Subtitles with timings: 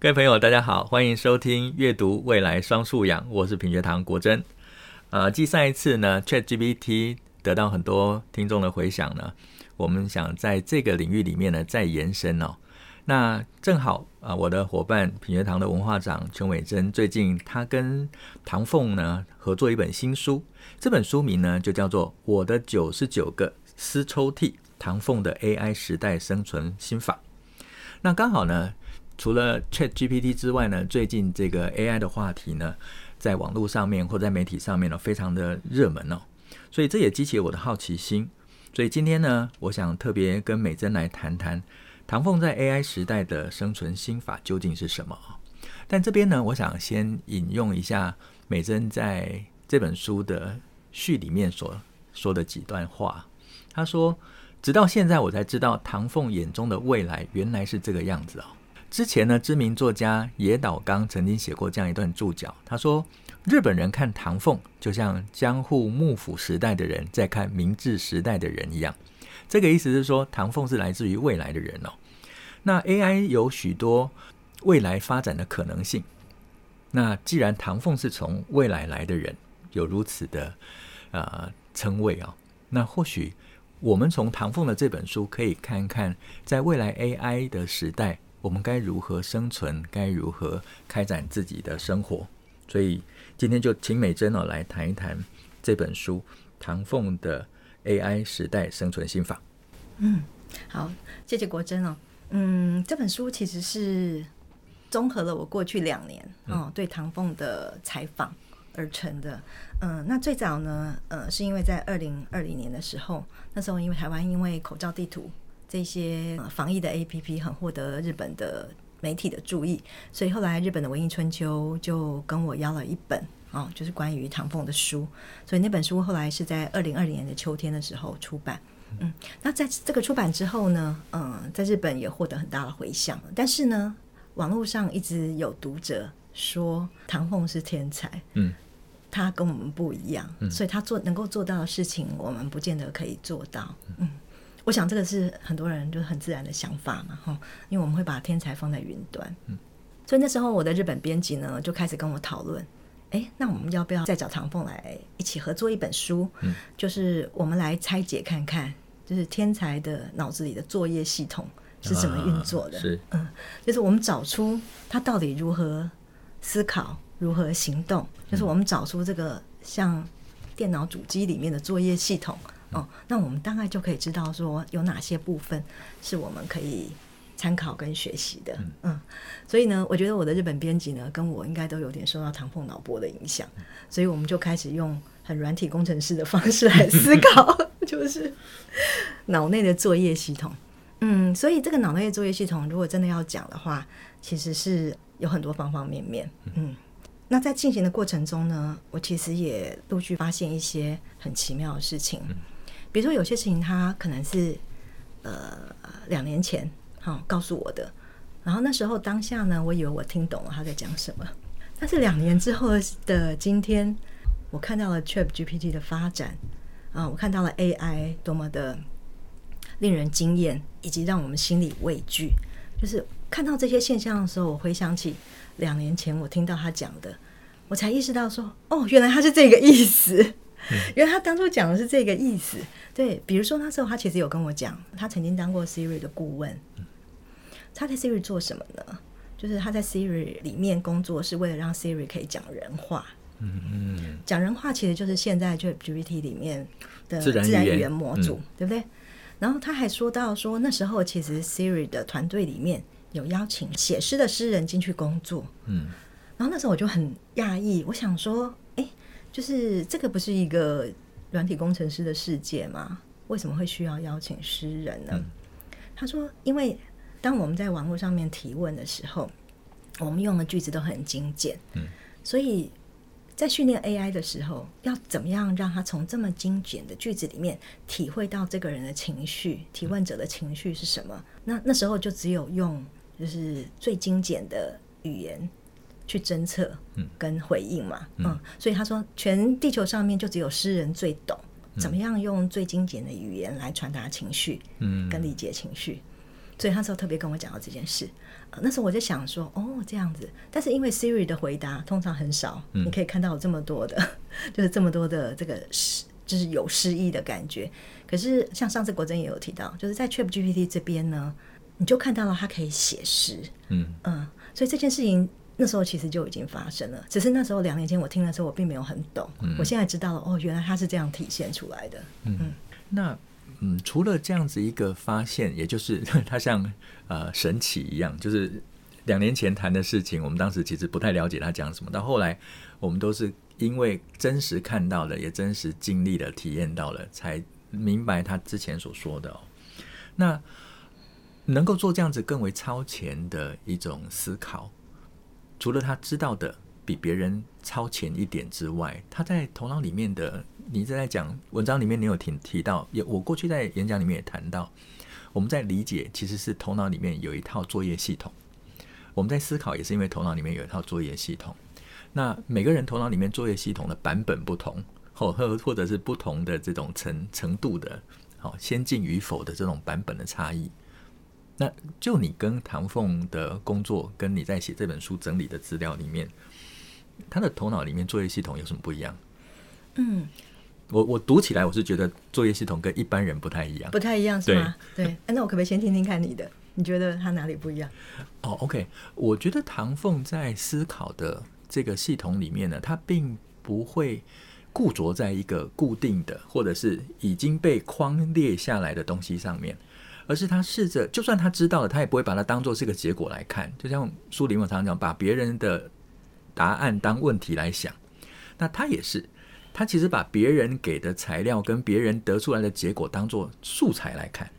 [0.00, 4.44] 各位朋友，大家好，欢迎收听阅读未来双素养，我是品学堂国珍。
[5.10, 9.32] 呃，继上一次呢，ChatGPT 得到很多听众的回响呢，
[9.76, 12.54] 我们想在这个领域里面呢再延伸哦。
[13.06, 18.08] 那正好啊，我的伙伴品学堂的文化长陈伟珍，最近他跟
[18.44, 20.44] 唐凤呢合作一本新书，
[20.78, 27.18] 这本书名呢就叫做《我的九十九个私抽屉：唐凤的 AI 时代生存心法》。
[28.02, 28.74] 那刚好呢。
[29.18, 32.76] 除了 ChatGPT 之外呢，最近这个 AI 的话题呢，
[33.18, 36.22] 在网络上面或在媒体上面呢，非常的热门哦。
[36.70, 38.30] 所以这也激起我的好奇心。
[38.72, 41.60] 所以今天呢，我想特别跟美珍来谈谈
[42.06, 45.18] 唐凤在 AI 时代的生存心法究竟是什么。
[45.88, 48.14] 但这边呢，我想先引用一下
[48.46, 50.56] 美珍在这本书的
[50.92, 51.76] 序里面所
[52.12, 53.26] 说的几段话。
[53.72, 54.16] 他说
[54.62, 58.44] ：“直到现在，我才知道唐凤眼中的未来原来是这个样子哦。”
[58.90, 63.04] 之前呢，知名作家野岛刚曾经写过这样一段注脚，他说
[63.44, 68.94] ：“日本人看唐凤，就像江户幕府时代的人在看明治时代的人一样。”
[69.46, 71.92] 这个意思是说，唐凤是来自于未来的人哦。
[72.62, 74.10] 那 AI 有许多
[74.62, 76.02] 未来发展的可能性。
[76.90, 79.36] 那既然唐凤是从未来来的人，
[79.72, 80.54] 有如此的
[81.10, 82.34] 呃称谓啊，
[82.70, 83.34] 那或许
[83.80, 88.18] 我们从唐凤的这本书可以看看，在未来 AI 的时代。
[88.40, 89.82] 我们该如何生存？
[89.90, 92.26] 该如何开展自己的生活？
[92.68, 93.02] 所以
[93.36, 95.18] 今天就请美珍哦来谈一谈
[95.62, 96.18] 这本书
[96.60, 97.46] 《唐凤的
[97.84, 99.36] AI 时代生存心法》。
[99.98, 100.22] 嗯，
[100.68, 100.90] 好，
[101.26, 101.96] 谢谢国珍哦。
[102.30, 104.24] 嗯，这本书其实是
[104.90, 108.32] 综合了我过去两年哦对唐凤的采访
[108.74, 109.40] 而成的。
[109.80, 115.30] 嗯，那最早呢，呃，是因为在二零二零年的时候，那时候因为台湾因为口罩地图。
[115.68, 118.68] 这些防疫的 APP 很获得日本的
[119.00, 125.06] 媒体的注意，所以后来日本的文艺春秋就跟我要了一本哦，就是关于唐凤的书。
[125.46, 128.58] 所以那本书后来是在二零二零年的秋天的时候出版。
[128.98, 129.12] 嗯，
[129.42, 133.20] 那在这个出版之后呢，嗯，在日本也获得很大的回响。
[133.34, 133.94] 但是呢，
[134.34, 138.54] 网络上一直有读者说唐凤是天才，嗯，
[139.10, 144.08] 他跟我们不一样，所以他做能够做到的事情，我们不见得可以做到，嗯。
[144.68, 147.40] 我想这个是很多人就很自然的想法嘛，哈，
[147.70, 149.58] 因为我们会把天才放在云端，嗯，
[150.06, 152.62] 所以那时候我的日本编辑呢就开始跟我讨论，
[153.12, 156.28] 哎，那我们要不要再找唐凤来一起合作一本书？
[156.42, 158.70] 嗯，就是我们来拆解看看，
[159.06, 161.48] 就是天才的脑子里的作业系统
[161.80, 162.76] 是怎么运作的？
[162.76, 163.26] 啊、是，嗯，
[163.64, 165.90] 就是我们找出他到底如何
[166.42, 170.06] 思考、如何行动，就是我们找出这个像
[170.54, 172.38] 电脑主机里面的作业系统。
[172.72, 175.62] 哦，那我们大概就可以知道说有哪些部分
[176.02, 176.92] 是我们可以
[177.36, 179.00] 参考跟学习的，嗯，
[179.46, 183.48] 所以呢，我觉得我的日本编辑呢跟我应该都有点受到唐凤脑波的影响，
[183.88, 187.56] 所以我们就开始用很软体工程师的方式来思考，
[187.86, 188.34] 就是
[189.26, 190.52] 脑内的作业系统，
[191.00, 193.86] 嗯，所以这个脑内的作业系统如果真的要讲的话，
[194.20, 196.76] 其实是有很多方方面面，嗯。
[197.30, 202.22] 那在进行的过程中呢，我其实也陆续发现一些很奇妙的事情，
[202.92, 204.56] 比如说有些事情他可能是
[205.22, 205.58] 呃
[206.08, 207.92] 两年前哈、告诉我的，
[208.44, 211.26] 然后那时候当下呢，我以为我听懂了他在讲什么，
[211.78, 212.70] 但是两年之后
[213.06, 213.96] 的今天，
[214.50, 216.36] 我看到了 ChatGPT 的发展
[216.92, 218.78] 啊，我看到了 AI 多么的
[219.78, 222.32] 令人惊艳，以及让我们心里畏惧，
[222.80, 225.14] 就是看到这些现象的时候，我回想起。
[225.58, 227.12] 两年前我听到他讲的，
[227.66, 230.34] 我才意识到说，哦，原来他是这个意思，
[230.94, 232.58] 原来他当初讲的是这个意思。
[232.94, 236.58] 对，比如说那时候他其实有跟我讲，他曾经当过 Siri 的顾问。
[237.74, 238.98] 他在 Siri 做什么呢？
[239.36, 243.06] 就是他在 Siri 里面工作是为了让 Siri 可以讲人话。
[243.38, 246.66] 嗯嗯，讲人话其实就是现在就 GPT 里面
[247.08, 248.82] 的自然语言模组，嗯、对不对？
[249.38, 252.82] 然后他还说到说，那时候其实 Siri 的团队里面。
[253.12, 255.86] 有邀请写诗的诗人进去工作，嗯，
[256.36, 258.67] 然后那时候我就很讶异，我想说，哎，
[259.38, 260.90] 就是这个不是一个
[261.30, 263.00] 软体工程师的世界吗？
[263.28, 265.12] 为什么会需要邀请诗人呢？
[265.12, 265.24] 嗯，
[265.94, 266.76] 他说，因为
[267.20, 269.30] 当我们在网络上面提问的时候，
[270.00, 271.86] 我们用的句子都很精简，嗯，
[272.24, 272.72] 所以。
[273.36, 277.56] 在训练 AI 的时候，要怎么样让他从这么精简的句子里面
[277.86, 279.60] 体会到这个人的情绪？
[279.72, 281.24] 提问者的情绪是什么？
[281.44, 282.84] 那那时候就只有用
[283.16, 285.48] 就是最精简的语言
[286.08, 286.68] 去侦测
[287.16, 288.08] 跟回应嘛。
[288.16, 291.38] 嗯，嗯，所以他说，全地球上面就只有诗人最懂
[291.76, 296.02] 怎么样用最精简的语言来传达情绪，嗯，跟理解情绪。
[296.60, 298.08] 所以他那时候特别跟我讲到这件事。
[298.50, 300.28] 呃，那时候我就想说，哦，这样子。
[300.50, 303.96] 但是因为 Siri 的回答通常很少，嗯、你可以看到有这么多的，
[304.52, 307.70] 就是这么多的这个诗，就是有诗意的感觉。
[308.08, 311.32] 可是像上次国珍也有提到，就是在 ChatGPT 这边呢，
[311.76, 313.38] 你就看到了它可以写诗。
[313.68, 315.28] 嗯嗯，所以这件事情
[315.58, 317.04] 那时候其实就已经发生了。
[317.10, 319.28] 只是那时候两年前我听的时候，我并没有很懂。
[319.42, 322.02] 嗯、我现在知道了，哦，原来它是这样体现出来的。
[322.24, 322.52] 嗯，嗯
[322.88, 323.18] 那。
[323.60, 326.70] 嗯，除了这样子一个发现，也就是 它像
[327.08, 328.62] 呃神奇一样，就是
[329.06, 332.38] 两年前谈的事情，我们当时其实不太了解他讲什么，到后来
[332.78, 339.40] 我们都是因为真实看到了，也真实经历了、体验到了，才明白他之前所说的哦。
[340.14, 340.40] 那
[341.46, 344.70] 能够做这样子更为超前的一种思考，
[345.58, 346.54] 除了他知道的。
[346.88, 354.72] 比别人超前一点之外，他在头脑里面的，你在在讲文章里面，你有提提到，也我过去在演讲里面也谈到，
[355.34, 358.32] 我们在理解其实是头脑里面有一套作业系统，
[359.12, 361.54] 我们在思考也是因为头脑里面有一套作业系统。
[362.14, 364.82] 那每个人头脑里面作业系统的版本不同，
[365.12, 368.02] 或或或者是不同的这种程程度的，
[368.38, 370.70] 好先进与否的这种版本的差异。
[371.58, 371.70] 那
[372.00, 376.26] 就你跟唐凤的工作，跟你在写这本书整理的资料里面。
[377.28, 379.16] 他的头脑里面作业系统有什么不一样？
[379.96, 380.28] 嗯，
[380.90, 384.76] 我我读起来我是觉得作业系统跟一般人不太一样，不太一样是吗？
[384.94, 385.16] 对，对。
[385.26, 386.48] 那我可不可以先听听看你的？
[386.74, 387.90] 你觉得他哪里不一样？
[388.42, 394.22] 哦，OK，我觉得唐凤在思考的这个系统里面呢，他并不会
[394.72, 399.76] 固着在一个固定的或者是已经被框列下来的东西上面，
[400.28, 403.72] 而是他试着，就算他知道了，他也不会把它当做是个结果来看。
[403.76, 405.90] 就像书里面常常讲，把别人的。
[406.54, 407.94] 答案当问题来想，
[408.58, 409.24] 那他也是，
[409.72, 414.50] 他其实把别人给的材料跟别人得出来的结果当做素材来看，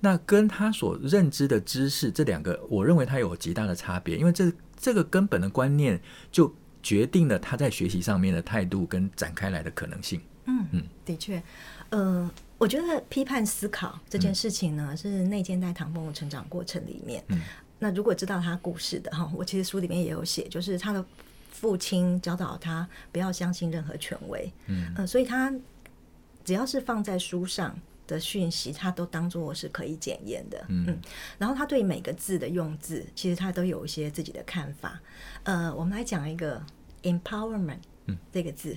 [0.00, 6.00] 那跟他所认知的知识这两个，我认为他有极大的差别，因为这这个根本的观念
[6.32, 6.50] 就
[6.82, 10.22] 决定了他在学习上面的态度跟展开来的可能性。
[10.46, 11.42] 嗯嗯，的确，
[11.90, 12.30] 呃，
[12.60, 17.24] 我觉得批判思考这件事情呢，嗯、是内建在唐风的成长过程里面。
[17.28, 17.40] 嗯。
[17.78, 21.02] 那如果知道他故事的哈，我其实书里面也有写，就是他的
[21.50, 25.50] 父亲教导他不要相信任何权威，嗯、呃，所以他
[26.44, 27.74] 只要是放在书上
[28.06, 30.98] 的讯息，他都当做是可以检验的，嗯，嗯，
[31.38, 35.00] 然后他对每个字的用字，其实他都有一些自己的看法。
[35.44, 36.62] 呃，我们来讲一个
[37.02, 38.76] empowerment，嗯，这个字，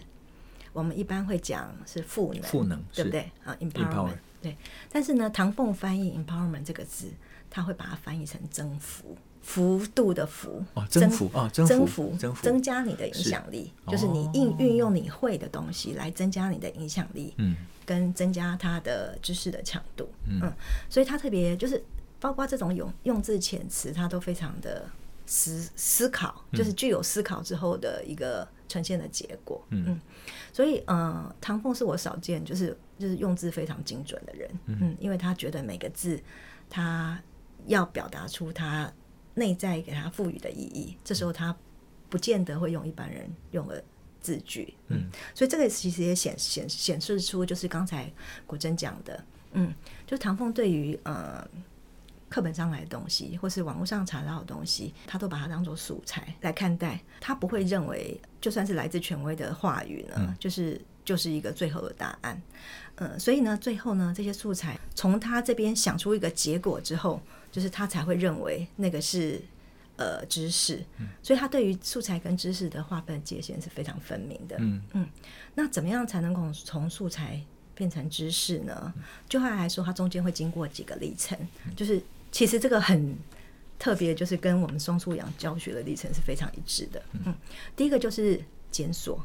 [0.73, 3.31] 我们一般会讲是赋能，赋能，对不对？
[3.45, 4.57] 啊，empowerment，对。
[4.91, 7.09] 但是呢，唐凤翻译 empowerment 这个字。
[7.55, 17.55] 他会把它翻译成征服，幅度的幅，哦，征服啊，征服，征服，增加你的影响力，是就是你运运用你会的东西来增加你的影响力，嗯，
[17.85, 20.51] 跟增加它的知识的强度，嗯，嗯，
[20.89, 21.83] 所以他特别就是
[22.19, 24.89] 包括这种用用字遣词，他都非常的
[25.33, 30.01] 思思考，就是具有思考之后的一个呈现的结果，嗯，嗯，
[30.51, 36.21] 所以呃，唐凤是我少见就是就是用字非常精准的人，嗯，嗯，因为他觉得每个字
[36.69, 37.19] 他。
[37.67, 38.91] 要表达出他
[39.35, 41.55] 内在给他赋予的意义，这时候他
[42.09, 43.81] 不见得会用一般人用的
[44.19, 48.11] 字句，嗯，所以这个其实也显显显示出，就是刚才
[48.45, 49.73] 国珍讲的，嗯，
[50.05, 51.47] 就唐凤对于呃
[52.33, 62.41] 课本上来的东西，或是网络上查到的东西，他都把它当做素材来看待，他不会认为就算是来自权威的话语呢，嗯、就是就是一个最后的答案，
[62.95, 67.21] 呃，所以呢，最后呢，这些素材从他这边想出一个结果之后。
[67.53, 69.39] 就是他才会认为那个是
[69.95, 70.83] 呃知识，
[71.21, 74.55] 所以他对于素材跟知识的划分界限是非常分明的。
[74.59, 74.81] 嗯。
[74.93, 75.07] 嗯，
[75.53, 77.39] 那怎么样才能够从素材
[77.75, 78.91] 变成知识呢？
[79.29, 81.37] 就他来说，它中间会经过几个历程，
[81.75, 82.01] 就是
[82.33, 83.15] 其实这个很
[83.77, 87.01] 特别，就是跟我们双素养教学的历程是非常一致的。
[87.25, 87.33] 嗯，
[87.75, 89.23] 第一个就是检索，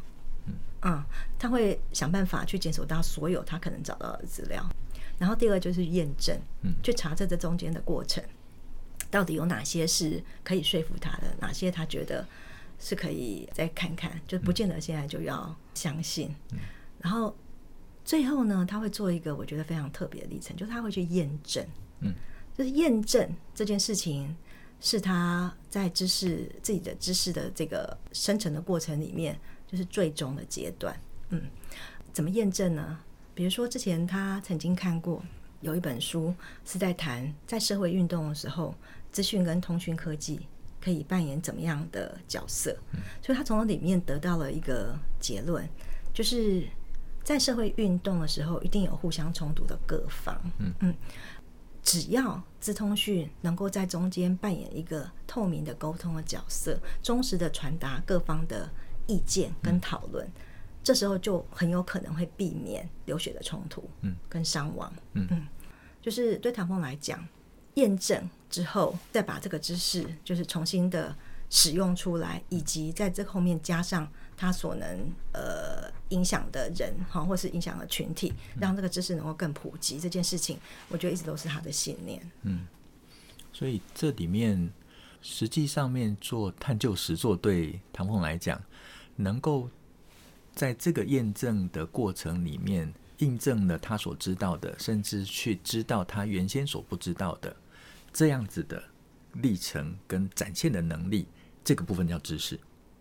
[0.83, 1.03] 嗯，
[1.39, 4.65] 他会想办法去检索到所有他可能找到的资料。
[5.19, 6.39] 然后第二个就是验证，
[6.83, 8.23] 去查证这中间的过程，
[9.11, 12.25] 到底有哪些是可以说服他的，哪些他觉得
[12.79, 16.33] 是可以再看看，就不见得现在就要相信。
[17.01, 17.35] 然后
[18.05, 21.67] 最后呢，他会做一个我觉得非常特别的历程，就是他会去验证，
[22.59, 24.37] 就是验证这件事情
[24.81, 29.39] 是他在知识自己的知识的这个生成的过程里面，
[29.69, 31.01] 就是最终的阶段。
[31.29, 31.41] 嗯，
[32.13, 32.99] 怎么验证呢？
[33.33, 35.23] 比如说，之前他曾经看过
[35.61, 36.35] 有一本书
[36.65, 38.75] 是在谈在社会运动的时候，
[39.13, 40.41] 资讯跟通讯科技
[40.81, 42.77] 可以扮演怎么样的角色。
[43.23, 45.65] 所以他从里面得到了一个结论，
[46.13, 46.65] 就是
[47.23, 50.37] 在社会运动的时候，一定有互相冲突的各方。
[50.59, 50.95] 嗯嗯，
[51.89, 58.69] 只要资通讯能够在中间扮演一个透明的沟通的角色，忠实的传达各方的
[59.07, 60.33] 意见跟讨论，嗯、
[60.85, 65.27] 这时候就很有可能会避免流血的冲突，嗯，跟伤亡，嗯。
[65.31, 65.47] 嗯，
[66.03, 67.27] 就是对唐凤来讲，
[67.77, 71.17] 验证之后再把这个知识就是重新的
[71.49, 74.07] 使用出来，以及在这后面加上
[74.39, 75.93] 他所能呃。
[76.09, 82.19] 影响的人哈，或是影响的群体，让这个知识能够更普及，这件事情，我觉得一直都是他的信念。
[82.45, 82.67] 嗯，
[83.53, 84.73] 所以这里面
[85.21, 88.59] 实际上面做探究实作，对唐凤来讲，
[89.17, 89.69] 能够
[90.55, 97.55] 在这个验证的过程里面，印证了他所知道的，甚至去知道他原先所不知道的
[98.15, 98.83] 这样子的
[99.35, 101.29] 历程跟展现的能力，
[101.63, 102.59] 这个部分叫知识。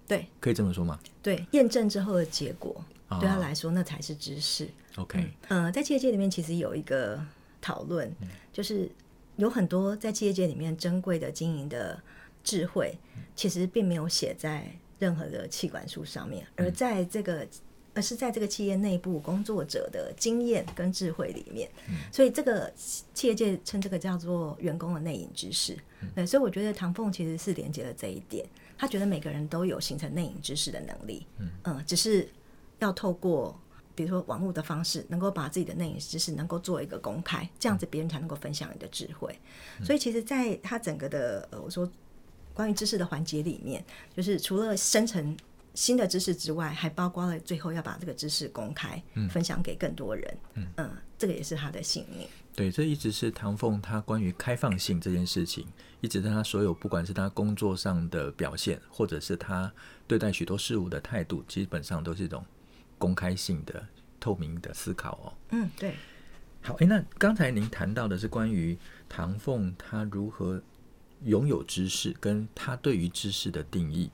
[0.08, 1.00] 对，可以这么说吗？
[1.22, 2.84] 对，验证之后的结果。
[3.22, 4.68] 对他来说，那才是知识。
[4.98, 7.18] OK，嗯，在企业界里面，其实有一个
[7.62, 8.14] 讨论，
[8.52, 8.92] 就是
[9.38, 11.98] 有很多在企业界里面珍贵的经营的
[12.44, 12.94] 智慧，
[13.34, 17.48] 其实并没有写在任何的气管书上面，而在这个，
[17.94, 21.70] 而是在这个企业内部工作者的经验跟智慧里面。
[22.12, 25.78] 所以，这个企业界称这个叫做员工的内隐知识。
[26.14, 28.46] 对，所以我觉得唐凤其实是连接了这一点，
[28.78, 31.26] 他觉得每个人都有形成内隐知识的能力。
[31.64, 32.30] 嗯，只是。
[32.80, 33.60] 要透过
[33.96, 39.36] 比如说网络的方式，能够把自己的内隐知识能够做一个公开，这样子别人才能够分享你的智慧。
[39.84, 41.90] 所以其实，在他整个的呃，我说
[42.54, 43.84] 关于知识的环节里面，
[44.16, 45.36] 就是除了生成
[45.78, 50.38] 新的知识之外，还包括了最后要把这个知识公开，分享给更多人。
[50.56, 52.28] 嗯，呃，这个也是他的信念。
[52.56, 55.68] 对，这一直是唐凤他关于开放性这件事情，
[56.02, 59.72] 一直在他所有不管是他工作上的表现，或者是他
[60.08, 62.44] 对待许多事物的态度，基本上都是一种。
[63.00, 63.88] 公开性的、
[64.20, 65.34] 透明的思考哦。
[65.52, 65.94] 嗯，对。
[66.64, 68.76] 好，诶，那刚才您谈到的是关于
[69.08, 70.60] 唐凤他如何
[71.24, 74.10] 拥有知识，跟他对于知识的定义。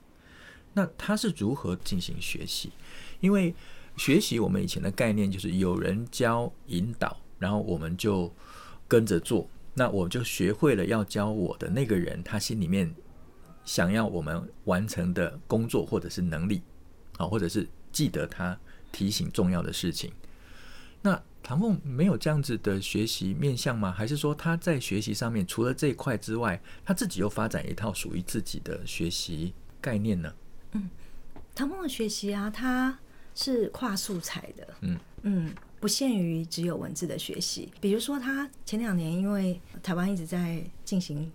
[0.73, 2.71] 那他是如何进行学习？
[3.19, 3.53] 因为
[3.97, 8.31] 学习我们以前的概念就是有人教引导，然后我们就
[8.87, 9.47] 跟着做。
[9.73, 12.93] 那我就学会了要教我的那个人，他心里面
[13.65, 16.61] 想要我们完成的工作或者是能力，
[17.17, 18.57] 啊，或者是记得他。
[18.95, 20.13] 提醒重要的事情。
[21.01, 23.91] 那唐凤没有这样子的学习面向吗？
[23.91, 30.31] 还是说他在学习上面除了这一块之外，他自己又发展一套属于自己的学习概念呢？
[30.73, 30.89] 嗯，
[31.55, 32.99] 唐凤的学习啊，他
[33.33, 37.71] 是跨素材的，嗯嗯，不限于只有文字的学习。
[37.79, 41.31] 比如说，他前两年因为台湾一直在进行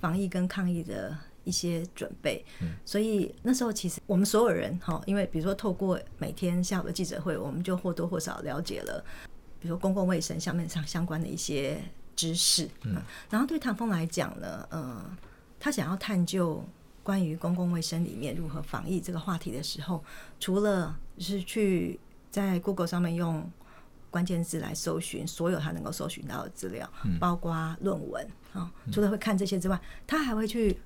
[0.00, 1.16] 防疫跟抗疫的。
[1.42, 2.44] 一些准备，
[2.84, 9.02] 所以那时候其实我们所有人哈，因为比如说透过每天下午的记者会，我们就或多或少了解了，
[9.58, 11.82] 比如说公共卫生下面上相关的一些
[12.14, 12.68] 知识。
[12.84, 15.02] 嗯，然后对唐峰来讲呢，呃，
[15.58, 16.62] 他想要探究
[17.10, 20.04] 关于公共卫生里面如何防疫这个话题的时候，
[20.38, 21.98] 除了是去
[22.30, 23.50] 在 Google 上面用
[24.12, 26.88] 关键字来搜寻所有他能够搜寻到的资料，
[27.18, 30.78] 包括论文啊，除了会看这些之外，他还会去。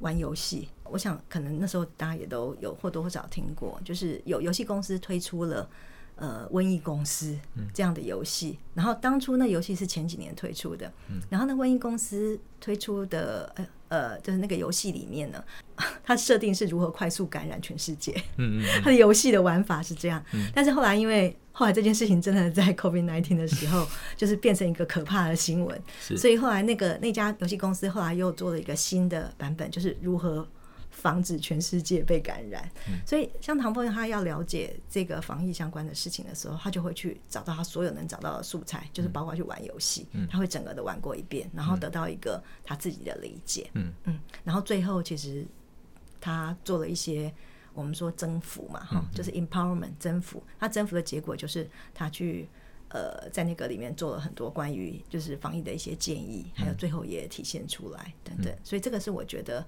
[0.00, 5.68] 玩游戏，我想可能那时候大家也都有或多或少听过，就是有游戏公司推出了
[6.18, 7.36] 呃瘟疫公司
[7.72, 10.92] 这样的游戏，然后当初那游戏是前几年推出的，
[11.30, 15.42] 然后那瘟疫公司推出的呃呃就是那个游戏里面呢，
[16.04, 20.22] 它设定是如何快速感染全世界，嗯嗯， 它的游戏的玩法是这样，
[20.54, 25.82] 但是后来因为后来这件事情真的在 COVID-19 的时候， 就是变成一个可怕的新闻。
[26.16, 30.46] 所以后来那个那家游戏公司后来又做了一个新的版本，就是如何
[31.00, 32.68] 防止全世界被感染。
[33.06, 43.70] 所以像唐凤他要了解这个防疫相关的事情的时候，他就会去找到他所有能找到的素材，就是包括去玩游戏，他会整个的玩过一遍，然后得到一个他自己的理解。
[43.74, 45.46] 嗯嗯，然后最后其实
[46.20, 47.32] 他做了一些。
[47.74, 50.42] 我们说征服嘛，哈，就是 empowerment 征服。
[50.58, 52.48] 他征服的结果就是他去
[52.90, 58.54] 呃，在那个里面做了很多关于就是防疫的一些建议，还有最后也体现出来等等。
[58.64, 59.66] 所以这个是我觉得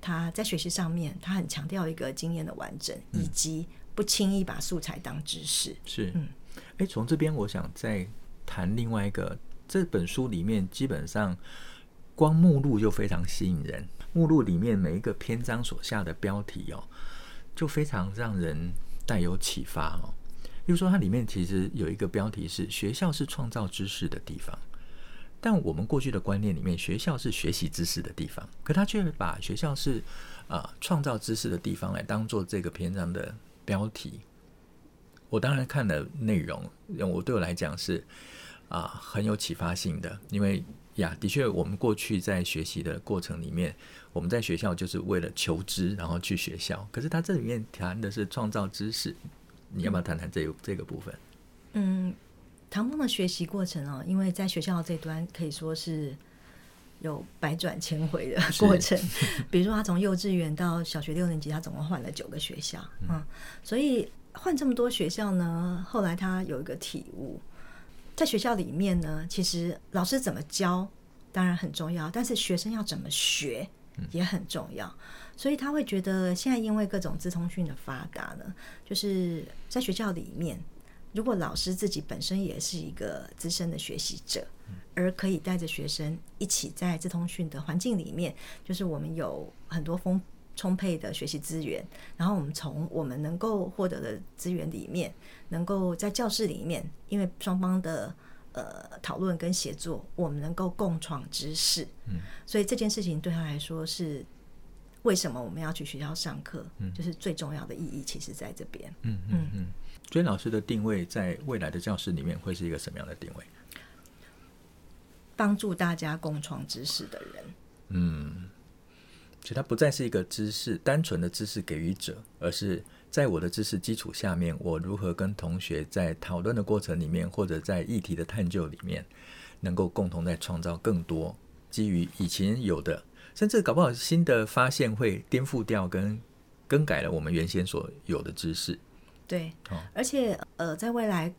[0.00, 5.76] 他在学习上面，他很强调一个经验的完整，以及不轻易把素材当知识。
[5.84, 6.28] 是，嗯，
[6.78, 8.08] 哎，从这边我想再
[8.46, 9.38] 谈另外一个，
[9.68, 11.36] 这本书里面基本上
[12.14, 16.82] 光目录就非常吸引人，目录里面每一个篇章所下的标题哦。
[17.54, 18.72] 就非常让人
[19.06, 20.14] 带有启发哦。
[20.66, 24.56] 又说，它里面其实有一个标题是“学校是创造知识的地方”，
[25.40, 30.02] 但我们过去的观念里面，学校是学习知识的地方，可他却把学校是
[30.46, 34.20] 啊创造知识的地方来当做这个篇章的标题。
[35.28, 38.04] 我当然看了内容，我对我来讲是
[38.68, 40.62] 啊很有启发性的，因为
[40.96, 43.74] 呀，的确，我们过去在学习的过程里面，
[44.12, 46.86] 我们在学校就是为了求知，然后去学校。
[46.92, 49.16] 可是他这里面谈的是创造知识，
[49.74, 51.14] 你要不要谈谈这个、这个部分？
[51.72, 52.14] 嗯，
[52.70, 56.14] 唐梦的学习过程哦，因为在学校这端可以说是
[57.00, 58.98] 有百转千回的过程。
[59.50, 63.22] 比如说，他从幼稚园到小学六年级，他总共换了九个学校，嗯，
[63.62, 67.40] 所以换这么多学校呢，后来他有一个体悟。
[68.14, 70.86] 在学校里面呢，其实老师怎么教
[71.32, 73.66] 当然很重要，但是学生要怎么学
[74.10, 74.92] 也很重要。
[75.36, 80.60] 所以他会觉得，现在因为各种资通讯的发达呢，就是在学校里面，
[81.12, 84.46] 如果老师自己本身也是一个资深的学习者，
[84.94, 88.34] 而可以带着学生一起在资通讯的环境里面，
[88.64, 90.20] 就是我们有很多丰
[90.54, 91.84] 充沛的学习资源，
[92.16, 95.12] 然后我们从我们能够获得的资源里面，
[95.48, 98.14] 能够在教室里面，因为双方的
[98.52, 101.86] 呃讨论跟协作，我们能够共创知识。
[102.06, 104.24] 嗯，所以这件事情对他来说是
[105.02, 108.94] 为什么我们要去学校上课，嗯，就是最重要的意义，其实在这边。
[109.02, 109.66] 嗯嗯嗯。
[110.10, 113.44] 所以老师的定位在未来的教室里面会是一个什么样的定位？
[115.36, 117.44] 帮助大家共创知识的人。
[117.88, 118.48] 嗯。
[119.40, 122.80] 其实他不再是一个知识单纯的知识给予者，而是
[123.12, 129.04] 在我的知识基础下面，我如何跟同学在讨论的过程里面，或者在议题的探究里面，
[129.60, 131.36] 能够共同在创造更多
[131.70, 133.04] 基于以前有的，
[133.34, 136.18] 甚至搞不好新的发现会颠覆掉跟
[136.66, 138.78] 更改了我们原先所有的知识。
[139.28, 139.52] 对，
[139.92, 141.30] 而且呃，在未来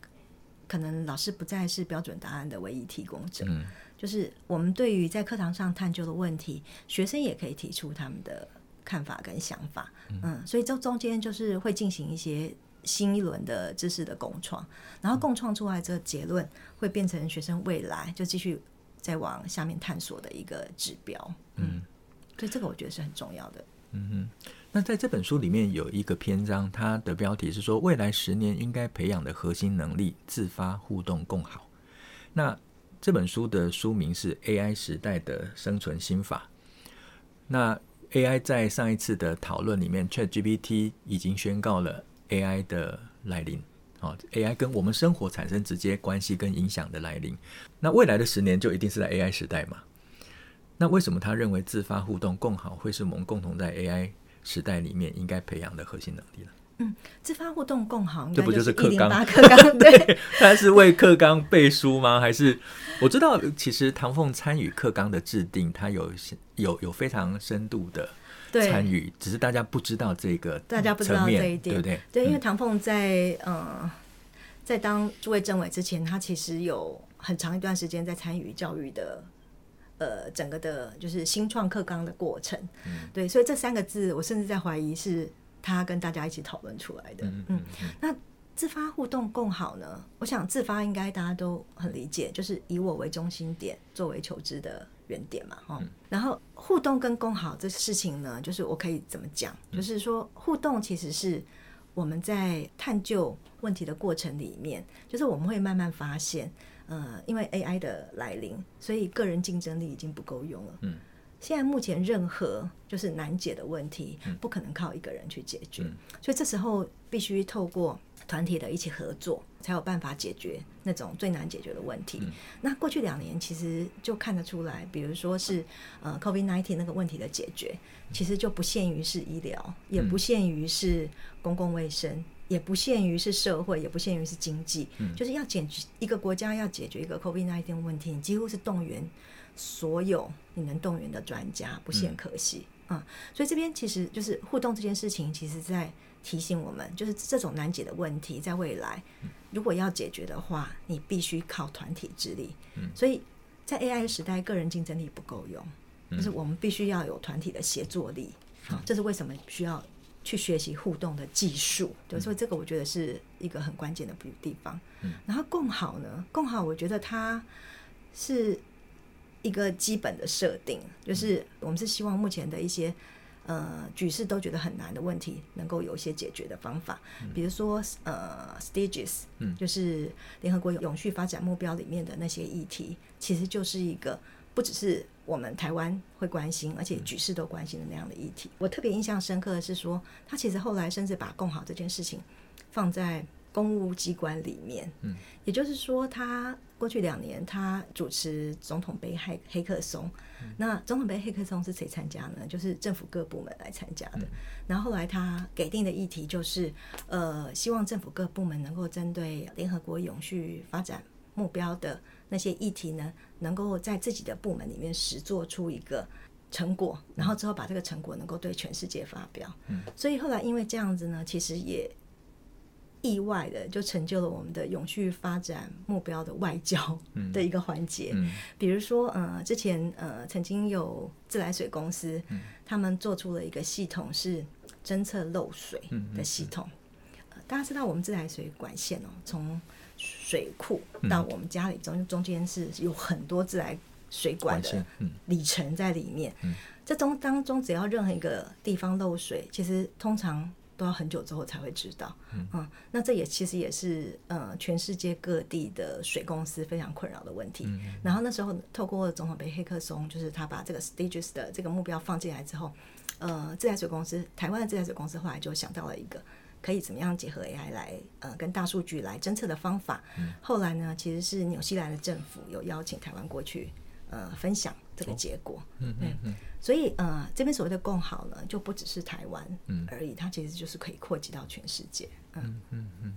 [0.68, 3.44] 可能老师不再是标准答案的唯一提供者。
[3.48, 3.64] 嗯。
[3.96, 8.46] 就是我们对于在课堂上探究的问题，学生也可以提出他们的
[8.84, 9.90] 看法跟想法，
[10.22, 14.64] 嗯，所以这中间就是会进行一些新一轮的知识的共创，
[15.00, 18.60] 然后共创出来这个结论会变成学生未来就继续
[19.00, 21.80] 再往下面探索的一个指标，嗯，
[22.38, 23.64] 所以这个我觉得是很重要的。
[23.92, 31.68] 嗯哼，那在这本书里面有一个篇章，它的标题是说未来十年应该培养的核心能力：自发、互动、共好。
[32.32, 32.58] 那
[33.00, 36.48] 这本书的书名是《AI 时代的生存心法》。
[37.46, 37.78] 那
[38.14, 43.60] AI 在上一次的讨论里面，ChatGPT 已经宣告了 AI 的来临。
[43.98, 47.36] 啊，AI 跟我们生活产生直接关系跟影响的来临。
[47.80, 49.78] 那未来的十年就一定是在 AI 时代嘛？
[50.78, 54.10] 那为什么他认为自发、互动、共好会是我们共同在 AI
[54.44, 56.50] 时代里面应该培养的核心能力呢？
[56.78, 59.24] 嗯，自发互动共好，这不就是课纲？
[59.24, 62.20] 课纲 对，他是为课纲背书吗？
[62.20, 62.58] 还是
[63.00, 66.12] 我知道，其实唐凤参与课纲的制定，他有
[66.56, 68.08] 有有非常深度的
[68.50, 72.00] 参与，只是大家不知道这个，大家不知道这一点，对不对？
[72.10, 73.88] 对，因为唐凤在呃，
[74.64, 79.22] 在当诸位政委之前，他其实有很长一段时间在参与教育的
[79.98, 82.58] 呃整个的，就是新创课纲的过程。
[82.84, 85.30] 嗯，对，所以这三个字，我甚至在怀疑是。
[85.64, 87.58] 他跟大家一起讨论出来的，嗯，
[87.98, 88.14] 那
[88.54, 90.04] 自发互动共好呢？
[90.18, 95.82] 我想自发应该大家都很理解，就是以我为中心点，作为求知的原点嘛，哈。
[96.10, 99.56] 然后互动跟共好这事情呢，就是我可以怎么讲？
[99.72, 101.42] 就是说互动其实是
[101.94, 106.52] 我们在探究问题的过程里面，就是我们会慢慢发现，
[106.88, 110.98] 呃，因为 AI 的来临，所以个人竞争力已经不够用了，嗯。
[111.44, 122.18] 现在目前任何就是难解的问题，不可能靠一个人去解决，嗯、所以这时候必须透过团体的一起合作，才有办法解决那种最难解决的问题。
[122.22, 125.62] 嗯、那过去两年其实就看得出来，比如说是
[126.00, 127.76] 呃 COVID-19 那个问题的解决，
[128.10, 131.06] 其实就不限于是医疗，也不限于是
[131.42, 139.06] 公共卫生，也不限于是社会，也不限于是经济，嗯、就是要解决一个国家要解决一个 COVID-19 问题，你几乎是动员。
[139.56, 149.02] 所有你能动员的专家不限可惜，嗯，嗯，所以这边其实就是互动这件事情，其实在提醒我们，就是这种难解的问题，在未来
[149.50, 152.54] 如果要解决的话，你必须靠团体之力。
[152.74, 153.22] 嗯，所以
[153.64, 155.64] 在 AI 时代，个人竞争力不够用，
[156.10, 158.30] 就是我们必须要有团体的协作力。
[158.64, 159.80] 好，这是为什么需要
[160.24, 161.94] 去学习互动的技术。
[162.08, 164.80] 对，所以这个我觉得是一个很关键的地方。
[165.02, 167.40] 嗯，然后共好呢，共好，我觉得它
[168.12, 168.58] 是。
[169.44, 172.92] 一个基本的设定，就是我们是希望目前的一些
[173.46, 176.98] 呃局势都觉得很难的问题，能够有一些解决的方法。
[177.34, 184.18] 比如说呃，SDGs，嗯就是联合国永续发展目标里面的那些议题，其实就是一个
[184.54, 188.48] 不只是我们台湾会关心，而且局势都关心的那样的议题。
[188.56, 192.18] 我特别印象深刻的是说，他其实后来甚至把共好这件事情
[192.70, 196.56] 放在公务机关里面，嗯，也就是说他。
[196.84, 200.04] 过去两年，他主持总统杯黑黑客松。
[200.42, 202.46] 嗯、那总统杯黑客松是谁参加呢？
[202.46, 204.18] 就是政府各部门来参加的。
[204.18, 204.28] 嗯、
[204.66, 206.70] 然后后来他给定的议题就是，
[207.06, 211.02] 呃，希望政府各部门能够针对联合国永续发展
[211.34, 216.06] 目标的那些议题呢，能够在自己的部门里面实做出一个
[216.50, 219.50] 成果，然后之后把这个成果能够对全世界发表。
[219.68, 221.90] 嗯、所以后来因为这样子呢，其实也。
[223.04, 226.98] 意外的就成就了我们的永续发展目标的外交
[227.34, 228.12] 的一个环节。
[228.14, 234.42] 嗯嗯、比如说，呃，之前呃曾经有自来水公司，嗯、他们做出了一个系统是
[234.82, 235.78] 侦测漏水
[236.16, 236.66] 的系统。
[237.46, 239.60] 大家知道我们自来水管线哦，从
[239.98, 244.82] 水库到我们家里中中间是有很多自来水管的
[245.26, 246.32] 里程在里面。
[246.86, 250.50] 这中当中只要任何一个地方漏水，其实通常。
[250.76, 257.66] 都要很久之后才会知道，嗯，嗯，那这也其实也是呃全世界各地的水公司非常困扰的问题。
[258.02, 262.72] 然后那时候透过总统杯黑客松，就是他把这个 stages 的这个目标放进来之后，
[263.18, 266.22] 呃，自来水公司台湾的自来水公司后来就想到了一个
[266.60, 270.02] 可以怎么样结合 AI 来呃跟大数据来侦测的方法。
[270.18, 273.70] 嗯、后来呢，其实是纽西兰的政府有邀请台湾过去
[274.10, 275.56] 呃分享这个结果。
[275.56, 276.16] 哦、嗯嗯。
[276.24, 279.46] 嗯所以，呃，这边所谓的共好呢，就不只是台湾
[279.90, 282.08] 而已，嗯、它其实就是可以扩及到全世界。
[282.34, 283.14] 嗯嗯嗯。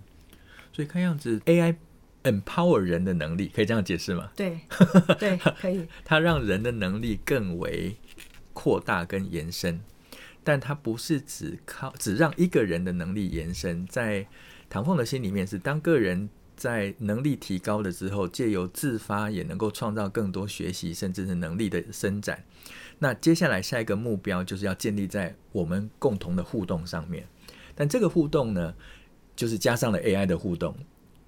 [0.73, 1.75] 所以看样子，AI
[2.23, 4.29] empower 人的能力，可以这样解释吗？
[4.35, 4.59] 对，
[5.17, 5.87] 对，可以。
[6.03, 7.95] 它让人的能力更为
[8.51, 9.79] 扩大跟延伸，
[10.43, 13.87] 但它不是只靠只让一个人的能力延伸。
[13.87, 14.27] 在
[14.69, 22.43] 唐凤的心里面，是当个人在能力提高了之后，借由自发也能够创造更多学习，甚至是能力的伸展。
[22.99, 27.25] 那接下来下一个目标就是要建立在我们共同的互动上面，
[27.75, 28.73] 但这个互动呢，
[29.35, 30.75] 就是加上了 AI 的互动。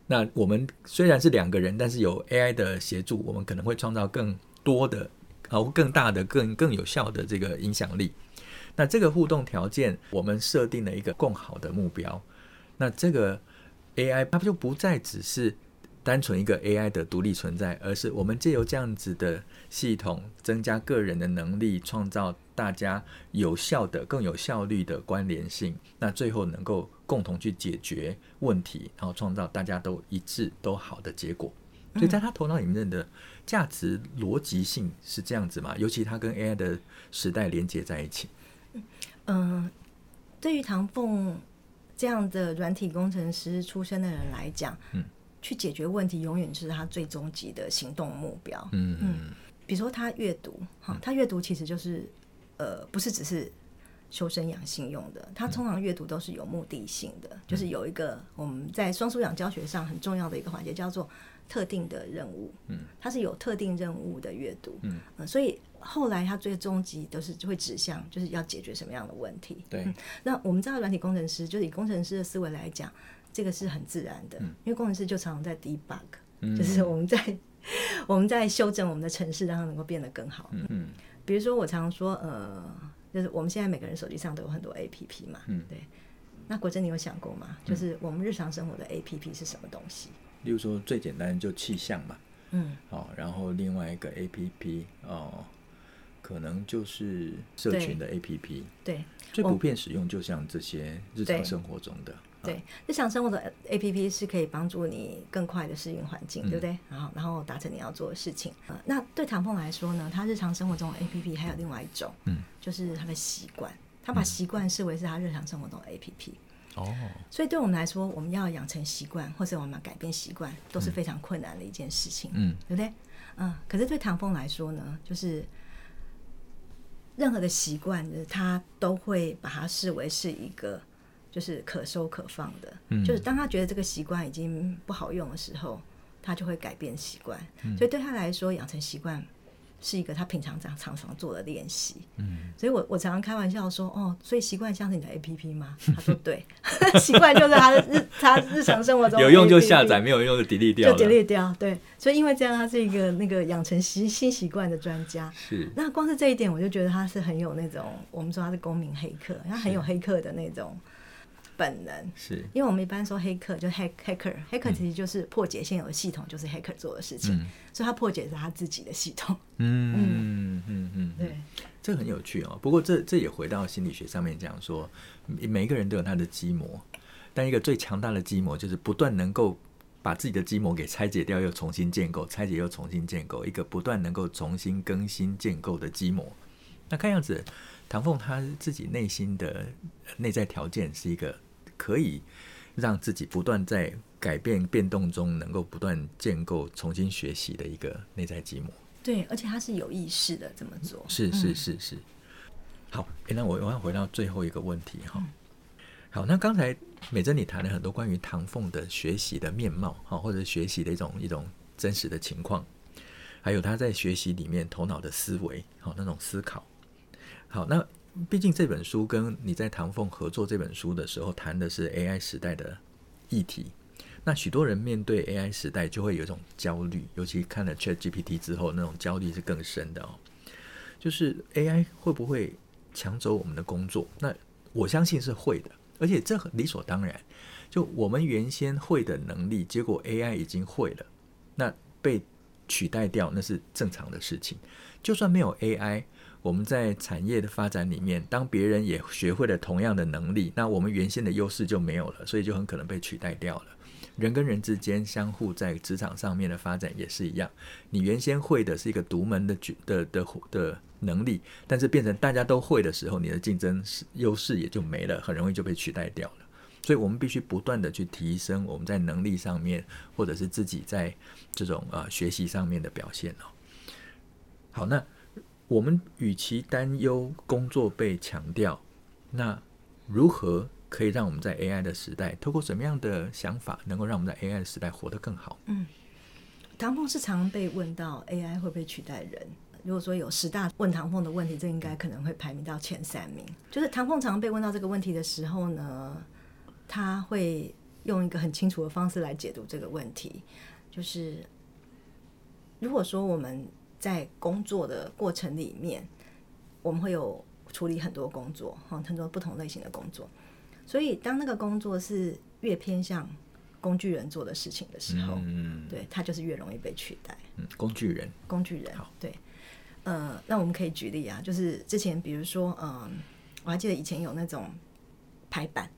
[0.08, 5.08] 那我们虽然是两个人，但是有 AI 的协助，我们可能会创造更多的、
[5.50, 8.12] 啊更大的、更更有效的这个影响力。
[8.76, 12.20] 那这个互动条件，我们设定了一个更好的目标。
[12.78, 13.40] 那这个
[14.00, 15.56] AI 它就不再只是。
[16.02, 31.52] 单纯一个 AI 的独立存在，而是我们借由这样子的系统，增加个人的能力，创造大家有效的、更有效率的关联性，那最后能够共同去解决问题，然后创造大家都一致、都好的结果。
[31.96, 33.08] 所以在他头脑里面的
[33.46, 35.76] 价值逻辑性是这样子嘛？
[35.78, 36.80] 尤其他跟 AI 的
[37.12, 38.30] 时代连接在一起。
[38.74, 38.86] 嗯、
[39.26, 39.72] 呃，
[40.40, 41.40] 对于唐凤
[42.00, 45.04] 这样的软体工程师出身的人来讲，嗯。
[45.42, 48.60] 去解决问题，永远是他最终极的行动目标。
[48.74, 49.16] 嗯嗯，
[49.66, 52.06] 比如说他阅读，哈，他阅读其实就是，
[52.58, 53.50] 呃，不是只是
[54.12, 61.10] 修身养性用的，他通常阅读都是有目的性的，嗯、就是有一个我们在双素养教学上很重要的一个环节，叫做
[61.48, 62.54] 特定的任务。
[62.68, 64.78] 嗯，它是有特定任务的阅读。
[64.82, 69.64] 嗯、呃，所以后来他最终极都是就会指向，就是要解决什么样的问题。
[69.70, 72.92] 对、嗯，那我们知道软体工程师，就是以工程师的思维来讲。
[73.32, 76.00] 这个是很自然的，因为工程师就常常在 debug，、
[76.40, 77.38] 嗯、就是我们在
[78.08, 80.50] 我们在修正我们的城市，让它能够变得更好。
[80.52, 80.88] 嗯，嗯
[81.26, 82.76] 比如说我常常说，呃，
[83.14, 85.78] 就是我们现在每个人手机上都有很多 APP 嘛，嗯，对。
[86.48, 87.56] 那国珍，你有想过吗？
[87.64, 90.10] 就是我们日常生活的 APP 是什么东西？
[90.42, 92.18] 例如说最简单就气象嘛，
[92.50, 95.46] 嗯，好、哦，然后另外一个 APP 哦，
[96.30, 102.14] 可能就是社群的 APP，对，对最普遍使用就像这些日常生活中的。
[102.44, 106.78] 对，日常生活的 APP 是可以帮助你更快的适应环境，嗯、对不对？
[106.88, 108.54] 然后，然后达成你要做的事情。
[108.68, 116.34] 呃，那对唐凤来说呢，他日常生活中的 APP 还有另外一种，嗯，就是他的习惯，他把习惯视为是他日常生活中的 APP。
[116.76, 116.96] 哦，
[117.32, 122.94] 所以对我们来说，我们要养成习惯，或者我们要改变习惯，都是非常困难的一件事情，嗯，对不对？
[123.42, 125.44] 嗯，可是对唐凤来说呢，就是
[127.20, 130.82] 任何的习惯，他都会把它视为是一个。
[131.32, 135.80] 就是可收可放的，嗯、就是当他觉得这个习惯已经不好用的时候，
[136.24, 137.40] 他就会改变习惯。
[137.62, 139.24] 嗯、所以对他来说，养成习惯
[139.82, 141.96] 是一个他平常常常常做的练习。
[142.18, 145.76] 嗯，所以我我常常开玩笑说，哦，所以习惯像是你的 APP 吗？
[145.96, 146.46] 他说对，
[147.00, 151.56] 习惯就是他的日他日常生活中有用就下载，没有用就 delete 掉，就 delete 掉。
[151.58, 155.32] 对，所以因为这样，他是一个那个养成习新习惯的专家。
[155.36, 160.78] 是，那光是这一点，我就觉得他是很有那种我们说他是公民黑客，他很有黑客的那种。
[161.60, 162.12] 本能。
[162.16, 169.36] 是，因为我们一般说黑客就 hack hacker，hacker 其实就是破解现有的系统，就是 hacker 做的事情，嗯、所以他破解是他自己的系统。
[169.58, 170.64] 嗯嗯。
[170.68, 171.36] 嗯嗯，对，
[171.82, 172.60] 这个很有趣哦。
[172.62, 174.90] 不过这这也回到心理学上面讲说，
[175.26, 176.80] 每一个人都有他的基模，
[177.34, 179.58] 但一个最强大的基模就是不断能够
[180.02, 186.32] 把自己的基模给拆解掉，又重新建构，拆解又重新建构，一个不断能够重新更新建构的基模。
[186.90, 187.44] 那看样子，
[187.88, 189.66] 唐凤他自己内心的
[190.18, 191.36] 内在条件是一个
[191.80, 192.22] 可以
[192.76, 198.70] 让自己不断在改变变动中，能够不断建构、重新学习的一个内在积模。
[199.02, 201.06] 对，而且他是有意识的这么做。
[201.08, 201.98] 是是是是。
[202.92, 205.24] 好，欸、那我我要回到最后一个问题哈。
[206.12, 206.76] 好，那刚才
[207.12, 212.66] 美珍你谈了很多关于唐凤的学习的面貌，哈，或者学习的一种一种真实的情况，
[213.42, 216.66] 还有他在学习里面头脑的思维，好那种思考。
[217.48, 217.88] 好，那
[218.28, 222.78] 毕竟这本书跟你在唐凤合作这本书的时候谈的是 AI 时代的
[223.30, 223.68] 议题，
[224.24, 230.16] 那许多人面对 AI 时代就会有一种焦虑，尤其看了 ChatGPT 之后，那种焦虑是更深的哦。
[231.00, 232.56] 就是 AI 会不会
[232.94, 234.08] 抢走我们的工作？
[234.20, 234.34] 那
[234.74, 235.72] 我相信是会的。
[236.00, 237.20] 而且这很理所当然，
[237.70, 241.06] 就我们原先会的能力，结果 AI 已经会了，
[241.56, 242.22] 那被
[242.70, 244.58] 取代掉那是正常的事情。
[245.04, 246.04] 就算没有 AI，
[246.42, 253.66] 我们在产业的发展里面，当别人也学会了同样的能力，那我们原先的优势就没有了，所以就很可能被取代掉了。
[254.18, 257.50] 人跟人之间相互在职场上面的发展也是一样，
[257.90, 260.80] 你原先会的是一个独门的的的的。
[261.02, 263.82] 能力，但是变成大家都会的时候，你的竞争
[264.16, 266.46] 优势也就没了，很容易就被取代掉了。
[266.84, 269.82] 所以我们必须不断的去提升我们在能力上面，
[270.18, 271.16] 或者是自己在
[271.54, 273.48] 这种、呃、学习上面的表现哦。
[274.72, 275.02] 好，那
[275.70, 278.82] 我们与其担忧工作被强调，
[279.30, 279.62] 那
[280.08, 285.60] 如何可以让我们在 AI 的时代，透过什么样的想法，能够让我们在 AI 的时代活得更好？
[285.66, 285.86] 嗯，
[286.76, 289.48] 唐凤是常被问到 AI 会不会取代人？
[289.84, 293.46] 如果说有十大问唐凤的问题，这应该可能会排名到前三名。
[293.70, 296.18] 就是唐凤常被问到这个问题的时候呢，
[296.88, 297.74] 他会
[298.06, 300.42] 用一个很清楚的方式来解读这个问题。
[300.90, 301.46] 就是
[302.80, 303.68] 如果说我们
[304.00, 306.08] 在工作的过程里面，
[306.82, 310.28] 我们会有处理很多工作，哈，很多不同类型的工作。
[310.86, 313.30] 所以当那个工作是越偏向
[313.80, 317.38] 工具人做的事情的时候，嗯，对，他就是越容易被取代。
[317.58, 319.34] 嗯，工具人，工具人，好，对。
[320.04, 323.12] 呃，那我们可以举例啊，就是之前比如说，嗯、呃，
[323.66, 324.74] 我还记得以前有那种
[325.50, 325.92] 排版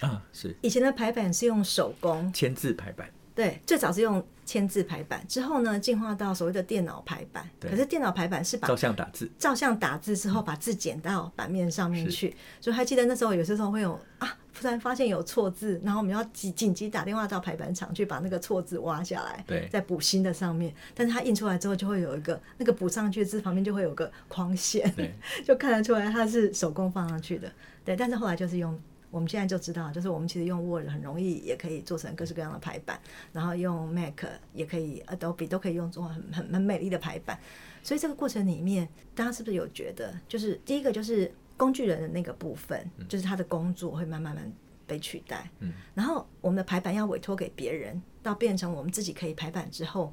[0.00, 14.36] 啊，是以前的排版是用手工签字排版，对，最早是用签字排版，之后呢进化到所谓的电脑排版，可是电脑排版是把照相打字，照相打字之后把字剪到版面上面去，所以还记得那时候有些时候会有啊。
[14.52, 20.74] 突然发现有错字，然后我们要紧紧急打电话到排版厂去把那个错字挖下来，对，再补新的上面。
[20.94, 25.14] 但是它印出来之后，就会有一个那个补上去的字旁边就会有个框线，对，
[25.46, 27.50] 就看得出来它是手工放上去的。
[27.86, 28.78] 对，但是后来就是用，
[29.10, 33.00] 我们现在就知道，就是我们其实用 Word 很容易也可以做成各式各样的排版，
[33.32, 37.38] 然后用 Mac 也可以，Adobe 都可以用做很很很美丽的排版。
[37.82, 41.32] 所以这个过程里面，大家是不是有觉得，就是第一个就是。
[41.60, 44.50] 工具人的那个部分，就是他的工作会慢慢慢
[44.86, 45.50] 被取代。
[45.58, 50.10] 嗯，然后我们的排版要委托给别人，到变成我们自己可以排版之后，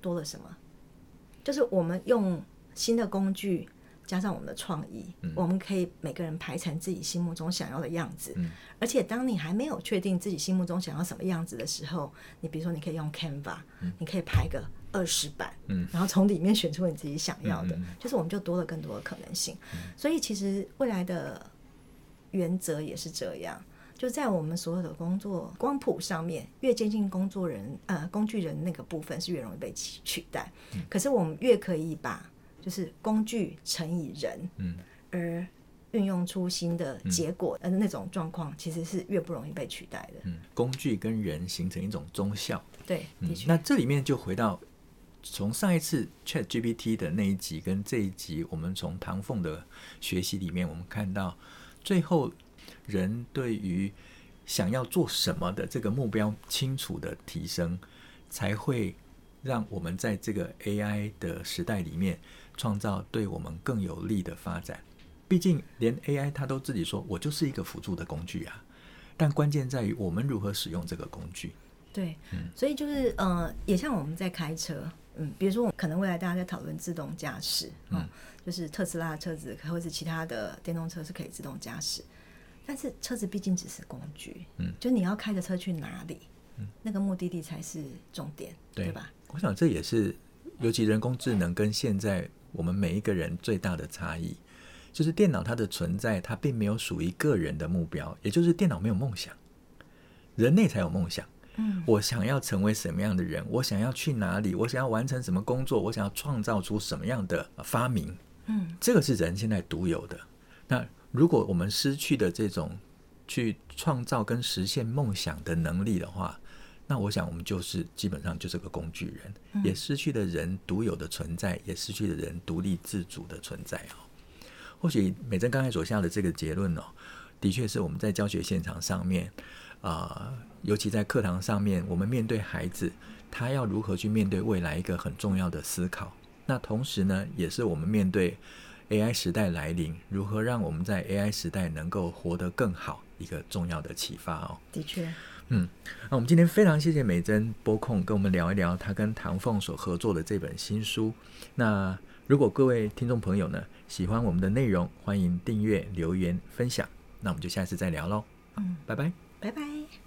[0.00, 0.56] 多了什么？
[1.44, 2.42] 就是我们用
[2.74, 3.68] 新的工具
[4.06, 8.32] 加上我们的创意，嗯，我们可以每个人排成自己心目中想要的样子。
[8.36, 13.56] 嗯，而且当你还没有确定自己心目中想要什么样子的时候，你比如说你可以用 Canva，
[13.98, 14.62] 你可以排个。
[14.92, 19.54] 二十版，嗯，然后从里面选出你自己想要的，就是我们就多了更多的可能性。
[19.74, 21.50] 嗯、所以其实未来的
[22.30, 23.62] 原则也是这样，
[23.98, 30.50] 就在我们所有的工作光谱上面，越接近工作人呃工具人那个部分是越容易被取取代。
[30.72, 32.24] 嗯、可是我们越可以把
[32.66, 34.76] 就是工具乘以人，嗯，
[35.12, 35.46] 而
[35.92, 40.20] 运用出新的结果，呃那种状况其实是越不容易被取代的。
[40.24, 42.60] 嗯，工具跟人形成一种综效。
[42.84, 44.60] 对，嗯、那这里面就回到。
[45.28, 49.64] 从上一次 ChatGPT 的那一集跟这一集，我们从唐凤的
[50.00, 51.36] 学习里面，我们看到
[51.82, 52.32] 最后
[52.86, 53.92] 人对于
[54.44, 57.76] 想要做什么的这个目标清楚的提升，
[58.30, 58.94] 才会
[59.42, 62.20] 让我们在这个 AI 的时代里面
[62.56, 64.80] 创造对我们更有利的发展。
[65.28, 68.62] 毕竟连 AI 它都自己说，我就是一个辅助的工具啊。
[69.16, 71.52] 但关键在于我们如何使用这个工具。
[71.92, 74.82] 对，嗯，所以就是呃，也像我们在开车。
[75.18, 78.06] 嗯，比如说，我可能未来大家在讨论自动驾驶，嗯，
[78.44, 82.04] 就是特斯拉的车子，或者是其他的电动车是可以自动驾驶，
[82.66, 86.20] 但是车子毕竟只是工具，嗯，就你要开着车去哪里，
[86.58, 89.10] 嗯，那个目的地才是重点，对，对吧？
[89.28, 90.14] 我想这也是，
[90.60, 94.34] 尤其人工智能跟现在我们每一个人最大的差异，
[94.92, 99.32] 就是电脑它的存在，它并没有属于个人的目标，也就是电脑没有梦想，
[100.34, 101.24] 人类才有梦想。
[101.58, 103.44] 嗯，我想要成为什么样的人？
[103.48, 104.54] 我想要去哪里？
[104.54, 105.80] 我想要完成什么工作？
[105.80, 108.16] 我想要创造出什么样的发明？
[108.46, 110.18] 嗯，这个是人现在独有的。
[110.68, 112.76] 那如果我们失去的这种
[113.26, 116.38] 去创造跟实现梦想的能力的话，
[116.86, 124.06] 那我想我们就是基本上就是个工具人，嗯，也也失去了人独有的存在，也失去了人独立自主的存在哦。
[124.78, 126.84] 或许美珍刚才所下的这个结论哦，
[127.40, 129.32] 的确是我们在教学现场上面
[129.80, 132.92] 啊，呃，尤其在课堂上面，我们面对孩子，
[133.30, 136.14] 他要如何去面对未来一个很重要的思考。
[136.46, 138.36] 那同时呢，也是我们面对
[138.90, 144.58] AI 时代来临，如何让我们在 AI 时代能够活得更好一个重要的启发哦。
[144.70, 145.12] 的确。
[145.48, 145.68] 嗯，
[146.10, 151.12] 那我们今天非常谢谢美珍播控跟我们聊一聊她跟唐凤所合作的这本新书。
[151.54, 156.88] 那如果各位听众朋友呢，喜欢我们的内容，欢迎订阅、留言、分享。
[157.20, 158.24] 那我们就下次再聊喽。
[158.56, 160.05] 嗯，拜拜，拜拜。